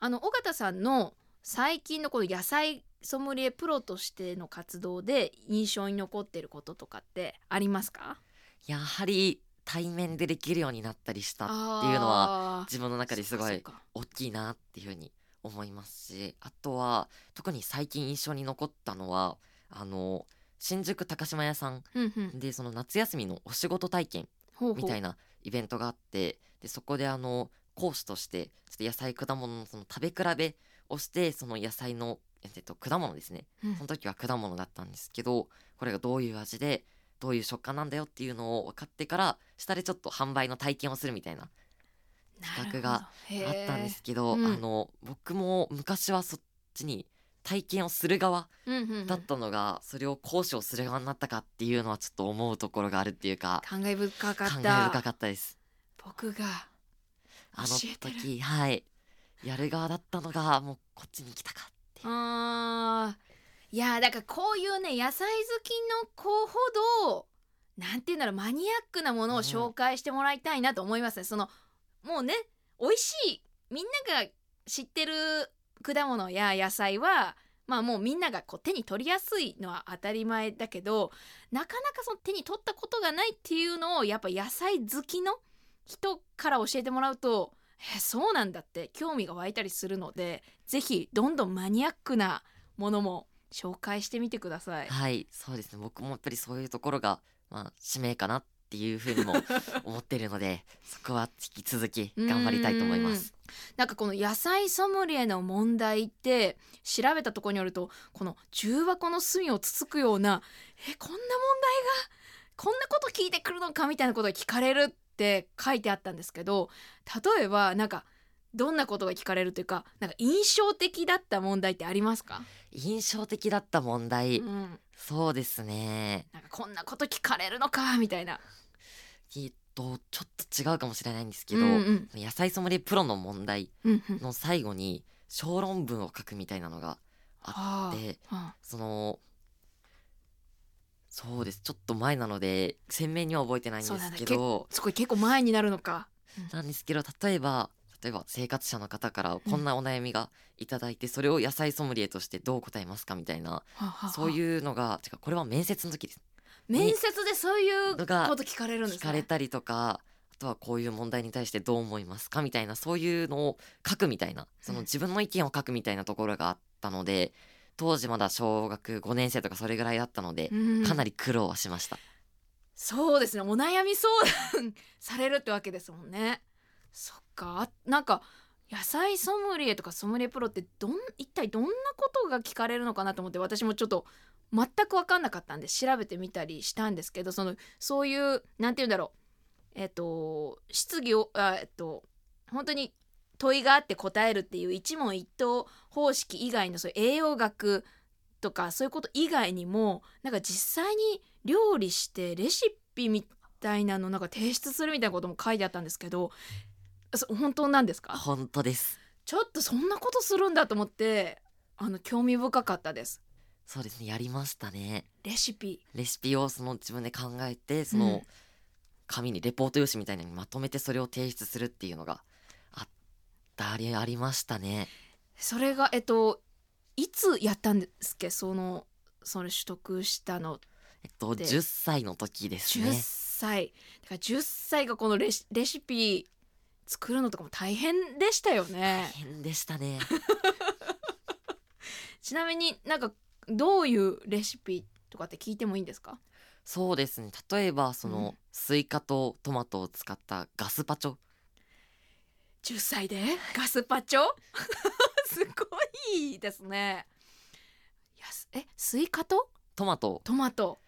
[0.00, 8.18] あの尾形さんの最近のこの野菜ソムリエプロとしての活動で印象に残っていることとかってありますか？
[8.66, 11.56] やはり対面でできるようになったりしたってい
[11.96, 13.62] うのは自分の中ですごい
[13.94, 15.12] 大きいなっていうふうに
[15.42, 19.36] 思いますしあとは特に最近印象に残ったのは
[19.68, 20.26] あの
[20.58, 21.82] 新宿高島屋さん
[22.34, 24.28] でその夏休みのお仕事体験
[24.76, 30.56] みたいなイベントがあってでそこであの講師としてちょっと野菜果物のその食べ比べ
[30.88, 33.46] をしてその野菜の、えっと、果物ですね。
[33.64, 33.76] うん。
[33.76, 36.84] その時は果物だったんですけどこれがどういう味で
[37.20, 41.48] どういう食感なんだよっていうのを分かってから下でちょっと販売の体験をするみたいな
[42.40, 44.44] 企画があったんですけど、うん。
[44.44, 46.40] あの僕も昔はそっ
[46.74, 47.06] ちに
[47.44, 48.48] 体験をする側
[49.06, 54.54] だったのが、それを講師をする側になったかっていうのはちょっと思うところがあるっていうか感慨深かった。
[54.54, 55.58] 感慨深かったです。
[56.04, 56.44] 僕が
[57.54, 58.84] あの時はい。
[59.44, 61.71] やる側だったのがもうこっちに来たか
[62.04, 63.16] あ
[63.70, 65.70] いやだからこういうね野菜好き
[66.04, 66.58] の子ほ
[67.08, 67.26] ど
[67.78, 71.18] なんていうんだろうマニアックなものを紹介してもらいたいなと思います。
[71.18, 71.48] ね、その
[72.02, 72.34] もうね
[72.80, 74.28] 美味しいみんなが
[74.66, 75.14] 知ってる
[75.82, 77.36] 果物や野菜は
[77.66, 81.10] まあもうみんながこう手に取りやすいのは当たり前だけど
[81.50, 85.38] なかなかその手に取ったことがないっていうのをやっぱ野菜好きの
[85.86, 87.54] 人から教えてもらうと
[87.96, 92.42] えそうなんだって興味が湧いたりするのでぜひどんどんマニアックな
[92.76, 94.88] ものも紹介してみてください。
[94.88, 95.78] はいそうですね。
[95.82, 99.34] 僕もやっぱりそういうところがまあ使命かなっていうふうにも
[99.84, 103.34] 思ってるのでそこは引き続き頑張りたいと思います。
[103.76, 110.40] なんかこの野菜ソムリエの問題って調べたところによるとこの重箱の隅をつつくような
[110.88, 111.30] えこんな問題
[112.08, 112.16] が
[112.56, 113.86] こんなこと聞いてくるのか？
[113.86, 116.68] みたいなことが聞かれるって書いてあったんですけど
[117.38, 118.04] 例えばなんか
[118.54, 126.26] どんなことが聞かれるというかなんか印象的だった問題ってありますか、印象的だった問題、うん、そうですね。
[126.34, 128.40] なんかこんなこと聞かれるのかみたいな。
[129.34, 132.22] えっとちょっと違うかもしれないんですけど、うんうん。
[132.22, 134.20] 野菜ソムリエプロの問題うんうん。
[134.20, 136.98] の最後に小論文を書くみたいなのが
[137.40, 139.18] あはってあはその
[141.12, 141.60] そうです。
[141.62, 144.66] ちょっと前なので鮮明には覚えてないんですけど。
[144.70, 146.08] あそこ結構前になるのか。
[146.52, 147.68] なんですけど例えば
[148.02, 153.62] 例えば生活者の方からこんなお悩みがいただいて、それを野菜ソムリエとしてどう答えますかみたいな、
[154.14, 156.20] そういうのが違うこれは面接の時です。
[156.66, 158.98] 面接でそういうのがこと聞かれるんですね。
[158.98, 160.00] 聞かれたりとか
[160.34, 167.32] あとはこういう問題に対してどう思いますかみたいなそういうのを書くみたいなその自分の意見を書くみたいなところがあったので
[167.76, 170.84] 当時まだ小学5年生とかそれぐらいだったので、うん。
[170.84, 171.98] かなり苦労はしました。
[172.74, 173.42] そうですね。
[173.42, 174.08] お悩み相
[174.54, 176.42] 談されるってわけですもんね。
[176.92, 177.62] そっか。
[177.62, 178.22] あなんか
[178.70, 184.06] 野菜ソムリエとかソムリエプロってどん一体どんなことが聞かれるのかなと思って私もちょっと
[184.52, 189.18] 全く分かんなかったんで調べてみたりしたんですけどそのそういうなんて言うんだろう。
[189.74, 192.04] えっ、と質疑をあえっと
[192.50, 192.94] 本当に
[193.38, 197.84] 問いがあって答えるっていう一問一答方式以外のそういう栄養学
[198.40, 203.26] とかそういうこと以外にもなんか実際に料理してレシピみ
[203.60, 206.30] たいなのなんか提出するみたいなことも書いてあったんですけど
[207.14, 208.14] そ本当なんですか？
[208.16, 208.98] 本当です。
[209.24, 211.40] ちょっとそんなことするんだと思って
[211.76, 213.20] あの興味深かったです。
[213.66, 215.04] そうですねやりましたね。
[215.22, 215.80] レシピ。
[215.94, 218.02] レシピをその自分で考えてそうん。
[218.02, 218.22] の
[219.06, 222.22] 紙にレポート用紙みたいなのにまとめてそれを提出するっていうのが
[222.72, 222.88] あっ
[223.56, 224.88] たりありましたね
[225.42, 226.40] それがえっと
[226.96, 228.30] いつやったんですっけ？
[228.30, 228.86] その
[229.24, 230.60] それ取得したの
[231.02, 233.72] えっとで10歳の時です10ね歳。
[234.02, 236.28] だから10歳がこのレシレシピ
[236.86, 239.98] 作るのとかも大変でしたよ大ね変でしたね。
[242.22, 243.12] ちなみになんか
[243.48, 246.20] どういうレシピとかって聞いてもいいんですか？
[246.64, 247.32] そうですね。
[247.50, 248.38] 例えばその、うん。
[248.52, 251.16] スイカとトマトを使ったガスパチョ。
[252.62, 253.20] 10歳で？
[253.54, 254.20] ガスパチョ？
[255.32, 255.44] すご
[256.14, 257.06] いですね。
[258.16, 259.48] いやすえスイカと？
[259.74, 260.20] トマト。
[260.24, 260.78] トマト。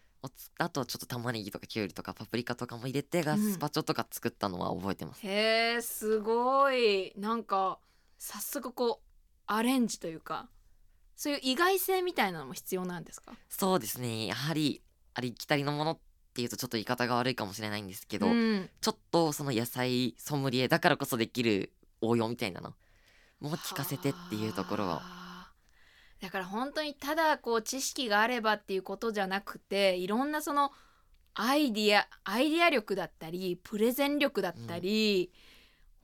[0.57, 7.13] あとちょっと玉ねぎとかきゅうりとかパプリカとかも入れてガスパチョとか作ったのは覚えてます、へえすごい。
[7.15, 7.77] なんか
[8.17, 9.05] 早速こう
[9.45, 10.47] アレンジというか
[11.15, 13.33] そういう意外性みたいなのも必要なんですか？
[13.49, 14.25] そうですね。
[14.25, 14.81] やはり
[15.13, 15.99] ありきたりのものっ
[16.33, 18.69] ていうとちょっと言い方が悪いかもしれないんですけど、うん。
[18.81, 22.73] ちょっとその野菜ソムリエだからこそできる応用みたいなの
[23.39, 25.51] も聞かせてっていうところははあ
[26.21, 30.71] だから本当にただこう知識があればっていうことじゃなくていろんなその
[31.35, 35.33] アイディアアイディア力だったりプレゼン力だったり、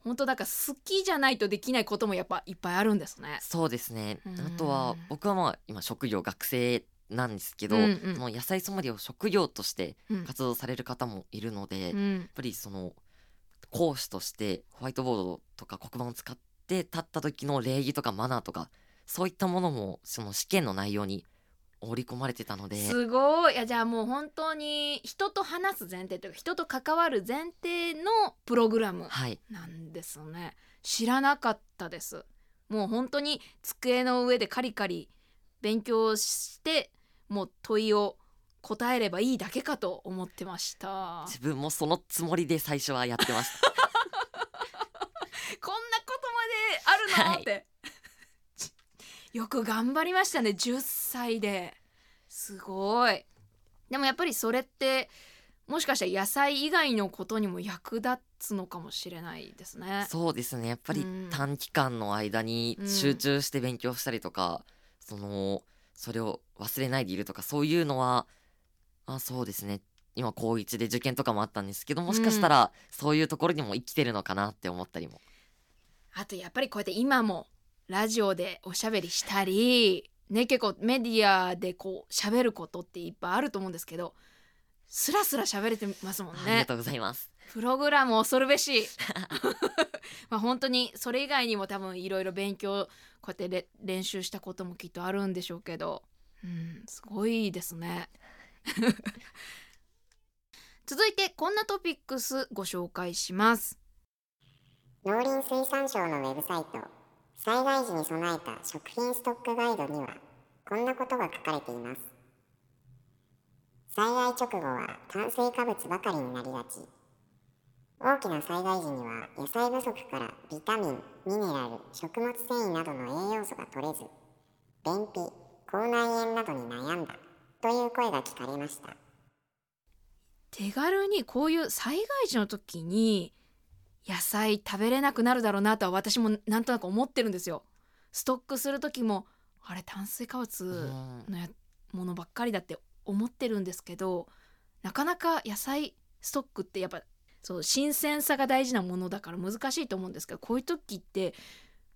[0.04, 3.38] 本当だから好きじゃないとできないこともやっぱいっぱいあるんですね。
[3.40, 4.18] そうですね。
[4.26, 4.40] うん。
[4.40, 10.24] あとは僕はまあ今職業学生なんですけど、うんうんその野菜ソムリエを職業としてうん。
[10.26, 12.92] 活動される方もいるので、やっうんぱりその
[13.70, 18.70] 講師としてホワイトボードとか黒板を使って立った時の礼儀とかマナーとか
[19.06, 21.26] そういったものもその試験の内容に
[21.82, 22.76] 織り込まれてたので。
[22.76, 23.54] すごい。
[23.54, 29.40] いやじゃあもう本当に人と話す前提というか人と関わる前提のプログラムはい。
[29.50, 30.56] なんですね。
[30.82, 32.24] 知らなかったです。
[32.68, 35.10] もう本当に机の上でカリカリ
[35.60, 36.90] 勉強して
[37.28, 38.16] もう問いを
[38.62, 41.24] 答えればいいだけかと思ってました。
[41.26, 43.72] 自分もそのつもりで最初はやってました
[45.60, 46.02] こんな
[47.14, 47.40] ことまであるの、はい。
[47.42, 47.66] って。
[49.32, 51.76] よく頑張りましたね10歳で。
[52.28, 53.24] すごい。
[53.90, 55.10] でもやっぱりそれって
[55.66, 60.06] もしかしたら野菜以外のことにも役立つのかもしれないですね。
[60.08, 60.68] そうですね。
[60.68, 61.30] やっぱりうん。
[61.30, 64.64] 短期間の間にうん集中して勉強したりとか、
[65.00, 65.62] その
[65.94, 68.26] それを忘れないでいるとかそういうのは
[69.06, 69.80] あそうですね。
[70.14, 75.20] 今高1で受験とかもあったんですけどもしかしたらそういうところにも生きてるのかなって思ったりも、
[76.14, 77.46] あとやっぱりこうやって今も
[77.88, 84.14] ラジオでおしゃべりしたりね結構メディアでこう喋ることっていっぱいあると思うんですけど
[84.94, 86.40] スラスラ喋れてますもんね。
[86.44, 87.32] ありがとうございます。
[87.54, 88.86] プログラム恐るべし。
[90.28, 92.88] まあ本当にそれ以外にも多分いろいろ勉強
[93.22, 96.02] こうやってれ練習したこともきっとあるんでしょうけど。
[96.44, 98.10] うんすごいですね。
[100.84, 103.78] 続いてこんなトピックスご紹介します
[105.04, 106.78] 農林水産省のウェブサイト
[107.36, 110.16] 災害時に備えた食品ストックガイドには
[110.64, 112.00] こんなことが書かれています。
[113.96, 116.86] 災害直後は炭水化物ばかりになりがち。
[117.98, 124.04] 大きな災害時には野菜不足からビタミンミネラル食物繊維などの栄養素が取れず
[124.84, 125.32] 便秘
[125.66, 127.16] 口内炎などに悩んだ
[127.60, 128.96] という声が聞かれました。
[130.52, 133.32] 手軽にこういう災害時の時に
[134.06, 137.64] 野菜食べれなくなるだろうなとは私もなんとなく思ってるんですよ。
[138.10, 139.26] ストックする時も
[139.62, 141.32] あれ炭水化物うん。
[141.32, 141.48] のや
[141.92, 144.28] ものばっかりだって思ってるんですけど
[144.82, 147.02] なかなか野菜ストックってやっぱ
[147.42, 151.34] そう新鮮さが大事なものだから難しいと思うんですけどこういう時って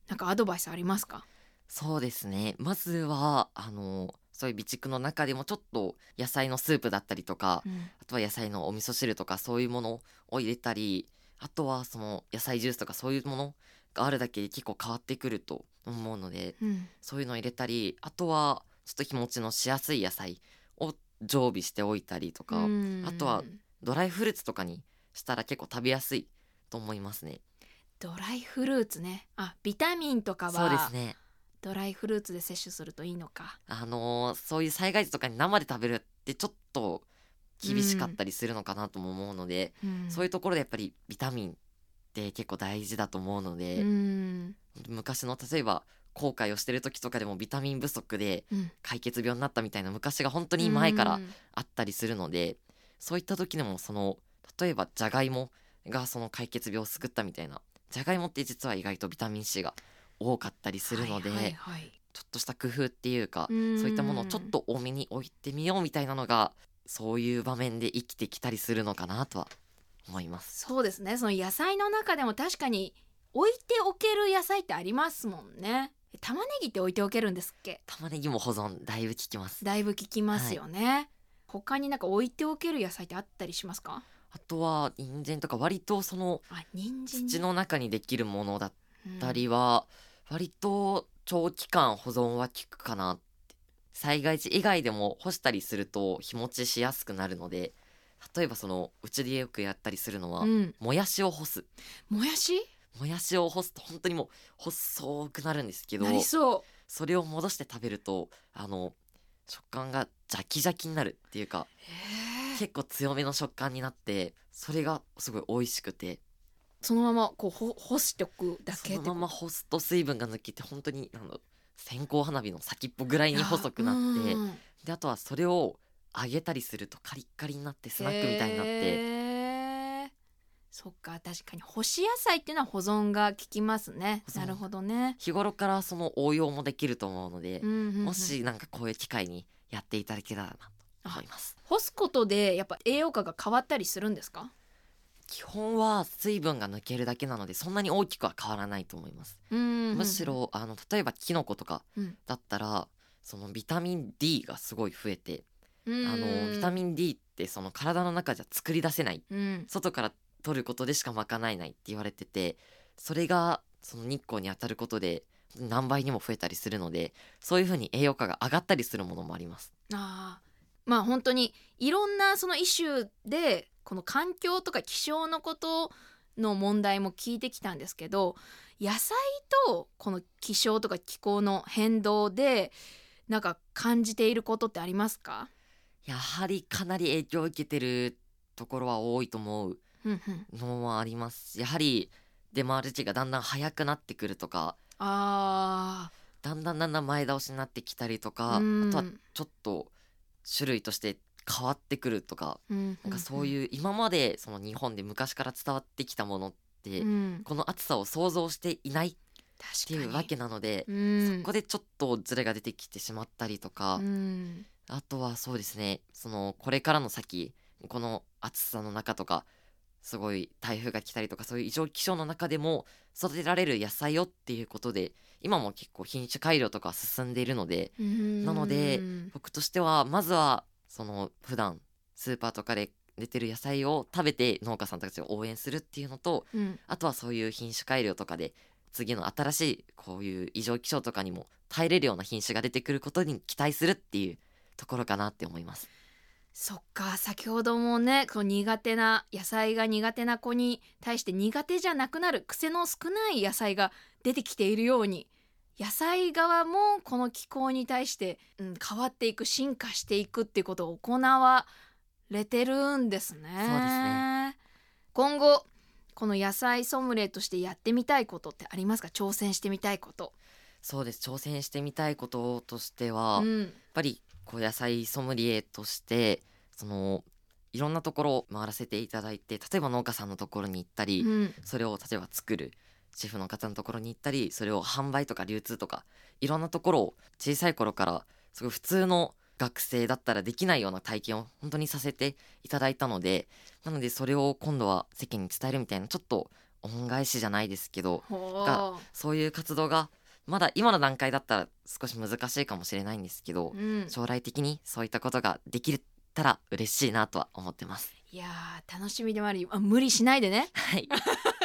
[0.08, 1.24] なんかアドバイスありますか？
[1.68, 2.54] そうですね。
[2.58, 7.88] まずはあのそういう備蓄の中でもちょっと野菜のスープだったりとか、うん。
[8.00, 13.54] あとは野菜のお味噌汁とかそういうものを入れたりあとはその野菜ジュースとかそういうもの
[13.94, 16.88] があるだけで結構変わってくると思うのでうん。
[17.00, 20.40] そういうのを入れたりあとはちょっと日持ちのしやすい野菜
[20.78, 23.04] を常備しておいたりとか、うん。
[23.06, 23.42] あとは
[23.82, 24.82] ドライフルーツとかに
[25.12, 26.28] したら結構食べやすい
[26.70, 27.40] と思いますね。
[27.98, 29.26] ドライフルーツね。
[29.36, 31.16] あビタミンとかそうですはね。
[31.62, 33.58] ドライフルーツで摂取するといいのか。
[33.66, 37.02] あのーそういう災害時とかに生で食べるってちょっと
[37.62, 39.72] 厳しかったりするのかなとも思うので、
[40.08, 41.54] そういうところでやっぱりビタミンっ
[42.22, 44.54] って結構大事だと思うのうで、ん。
[44.88, 45.84] 昔の例えば
[46.14, 48.70] 後悔をしてる時とかでもビタミン不足でうん。
[48.82, 51.22] 解決病になったみたいな昔が本当に前からうん。
[51.52, 52.56] あったりするので
[52.98, 54.16] そういった時でもその
[54.58, 55.50] 例えばじゃがいも
[55.86, 59.74] がその解決病を救ったみたいなじゃがいもって実は意外とビタミン C が
[60.18, 61.92] 多かったりするので、はいはいはい。
[62.12, 63.78] ちょっとした工夫っていうかうん。
[63.78, 66.52] そういったものをちょっと多めに置いてみようみたいなのが
[66.86, 69.48] そういう場面で生きてきたりするのかなとは
[70.08, 70.60] 思います。
[70.60, 71.18] そうですね。
[71.18, 72.94] その野菜の中でも確かに
[73.32, 75.92] 置いておける野菜ってありますもんね。
[76.20, 77.82] 玉ねぎって置いておけるんですっけ？
[77.86, 79.64] 玉ねぎも保存だいぶ効きます。
[79.64, 81.10] だいぶ効きますよね、
[81.46, 84.02] 他になんか置いておける野菜ってあったりしますか？
[84.30, 86.40] あとは人参とか割とその
[87.04, 88.72] 土の中にできるものだっ
[89.06, 89.86] うんたりは
[90.30, 93.25] 割と長期間保存は効くかなって
[93.96, 97.72] 災害時以外でも干したりすると日持ちしやすくなるので
[98.36, 100.74] 例えばそのうちでよくやったりするのは、うん。
[100.80, 101.64] もやしを干す。
[102.10, 102.52] もやし？
[103.00, 104.28] もやしを干すと本当にもう
[104.58, 106.62] 細くなるんですけどなりそう。
[106.86, 108.92] それを戻して食べるとあの
[109.48, 111.66] 食感がジャキジャキになるっていうか
[112.58, 116.20] 結構強めの食感になってそれがすごい美味しくて。
[116.82, 121.40] そのままこうほ干しておくだけそのまま干すと水分が抜けて本当になんだろう
[121.76, 124.00] 線香花火の先っぽぐらいに細くなって
[124.34, 125.78] うんであとはそれを
[126.16, 130.12] 揚げたりするとカリッカリになってスナックみたいになって
[130.70, 134.22] そっか確かに干し野菜っていうのは保存が効きますね。
[134.34, 138.04] なるほどね、日頃からその応用もできると思うのでうんうんうん。
[138.04, 140.58] もしなんかこういう機会にやっていただけたらなと
[141.06, 141.56] 思います。
[141.64, 144.52] 干すことでやっぱ栄養価が変わったりするんですか？
[145.26, 149.38] 基本は水分が抜けるだけなのでそんなに大きくは変わらないと思います。
[149.50, 152.16] むむしろあの例えばキノコとかうん。
[152.26, 152.88] だったら
[153.22, 155.42] そのビタミン D がすごい増えて
[155.86, 159.22] ああのビタミン D ってその体の中じゃ作り出せない。
[159.30, 159.66] うん。
[159.68, 160.12] 外から
[160.42, 162.56] 取ることでしか賄えないって言われてて
[162.96, 165.24] それがその日光に当たることで
[165.58, 169.72] 何倍にも増えたりするのでそういう風に栄養価が上がったりするものもあります。
[169.92, 170.46] あー。
[170.88, 175.92] まあ本当にいろんなそのイシューでこの環境とか気象のこと
[176.36, 178.34] の問題も聞いてきたんですけど
[178.80, 179.16] 野菜
[179.68, 182.72] とこの気象とか気候の変動で
[183.28, 185.48] なんか感じていることってありますか？
[186.04, 188.18] やはりかなり影響を受けてる
[188.56, 189.78] ところは多いと思う
[190.52, 192.10] のはありますやはり
[192.52, 196.10] 出回る時期がだんだん早くなってくるとかあ
[196.42, 198.90] だんだんだんだん前倒しになってきたりとかあうん。
[198.90, 199.92] とはちょっと
[200.56, 201.18] 種類として
[201.48, 207.40] 変わってくるとかーなんかそうういう今までその日本で昔から伝わってきたものって、んうん。
[207.44, 209.14] この暑さを想像していないっ
[209.86, 214.66] ていうわけなので、うんそこでちょっとズレが出てきてしまったりとか、うん。
[214.88, 217.52] あとはそうですねそのこれからの先
[217.88, 219.44] この暑さの中とか
[220.00, 222.86] すごい台風が来たりとかそういう異常気象の中でも
[223.16, 225.10] 育てられる野菜をっていうことで
[225.42, 230.62] 今も結構品種改良とか進んでいるのでなのでうん僕としてはまずは
[230.96, 231.78] その普段
[232.14, 232.88] スーパーとかで
[233.18, 238.54] 出てる野菜を食べて農家さんたちを応援するっていうのとうんあとはそういう品種改良とかで
[238.92, 244.38] 次の新しいこういう異常気象とかにも耐えれるような品種が出てくることに期待するっていう
[244.78, 245.86] ところかなって思います。
[246.54, 253.92] そっか先ほどもねこう苦手な野菜が苦手な子に対して苦手じゃなくなる癖の少ない野菜が
[254.22, 255.26] 出てきているように
[255.78, 261.66] 野菜側もこの気候に対して、うん、変わっていく進化していくっていうことを行わ
[262.30, 263.40] れてるんですね。
[263.42, 264.56] そうですね。
[265.12, 265.66] 今後
[266.14, 269.08] この野菜ソムリエとしてやってみたいことってありますか？
[269.08, 270.32] 挑戦してみたいこと。
[270.80, 271.20] そうです。
[271.30, 276.42] 挑戦してみたいこととしては、やっうんぱりこう野菜ソムリエとして
[276.74, 277.22] その
[277.72, 281.54] いろんなところを回らせていただいて例えば農家さんのところに行ったり、うん。
[281.64, 282.72] それを例えば作る
[283.16, 286.04] シェフの方のところに行ったりそれを販売とか流通とか
[286.42, 293.48] いろんなところを小さい頃からすごい普通の学生だったらできないような体験を本当にさせていただいたので
[293.84, 296.50] なのでそれを今度は世間に伝えるみたいなちょっと
[296.82, 300.10] 恩返しじゃないですけどほがそういう活動が
[300.46, 305.98] まだ今の段階だったら少し難しいかもしれないんですけどう、うん、将来的にそういったことができ
[306.34, 308.12] たら嬉しいなとは思ってます。
[308.30, 310.68] いやー楽しみでもありあ無理しないでね。
[310.74, 311.08] はい、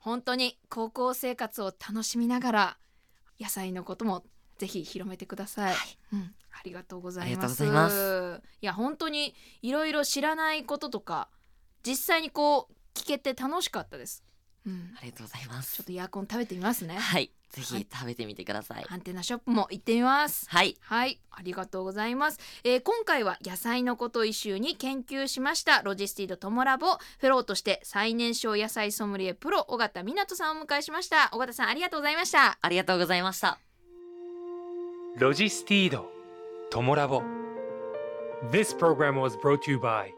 [0.00, 2.78] 本当に高校生活を楽しみながら
[3.40, 4.24] 野菜のことも
[4.58, 5.74] ぜひ広めてください、
[6.12, 8.42] うん、ありがとうございます。
[8.60, 11.28] いや本当にいろいろ知らないこととか
[11.82, 14.22] 実際にこう聞けて楽しかったです
[14.66, 14.94] うん。
[14.96, 15.76] ありがとうございます。
[15.76, 16.96] ちょっとヤーコン食べてみますね。
[16.96, 17.30] はい。
[17.50, 17.80] ぜはい。
[17.80, 18.86] ひ食べてみてください。
[18.88, 20.46] アンテナショップも行ってみます。
[20.48, 20.76] はい。
[20.80, 25.82] はい、ありがとうございます、えー今回は野菜のこと一周に研究しました。
[25.82, 26.98] ロジスティードトモラボ。
[27.18, 31.30] フェローとして最年少野菜ソムリエプロ尾形湊さんをお迎えしました。
[31.32, 32.58] 尾形さんありがとうございました。
[32.60, 33.58] ありがとうございました。
[35.16, 36.08] ロジスティード
[36.70, 37.22] トモラボ。
[38.50, 40.12] This program was brought to you by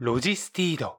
[0.00, 0.98] ロジスティード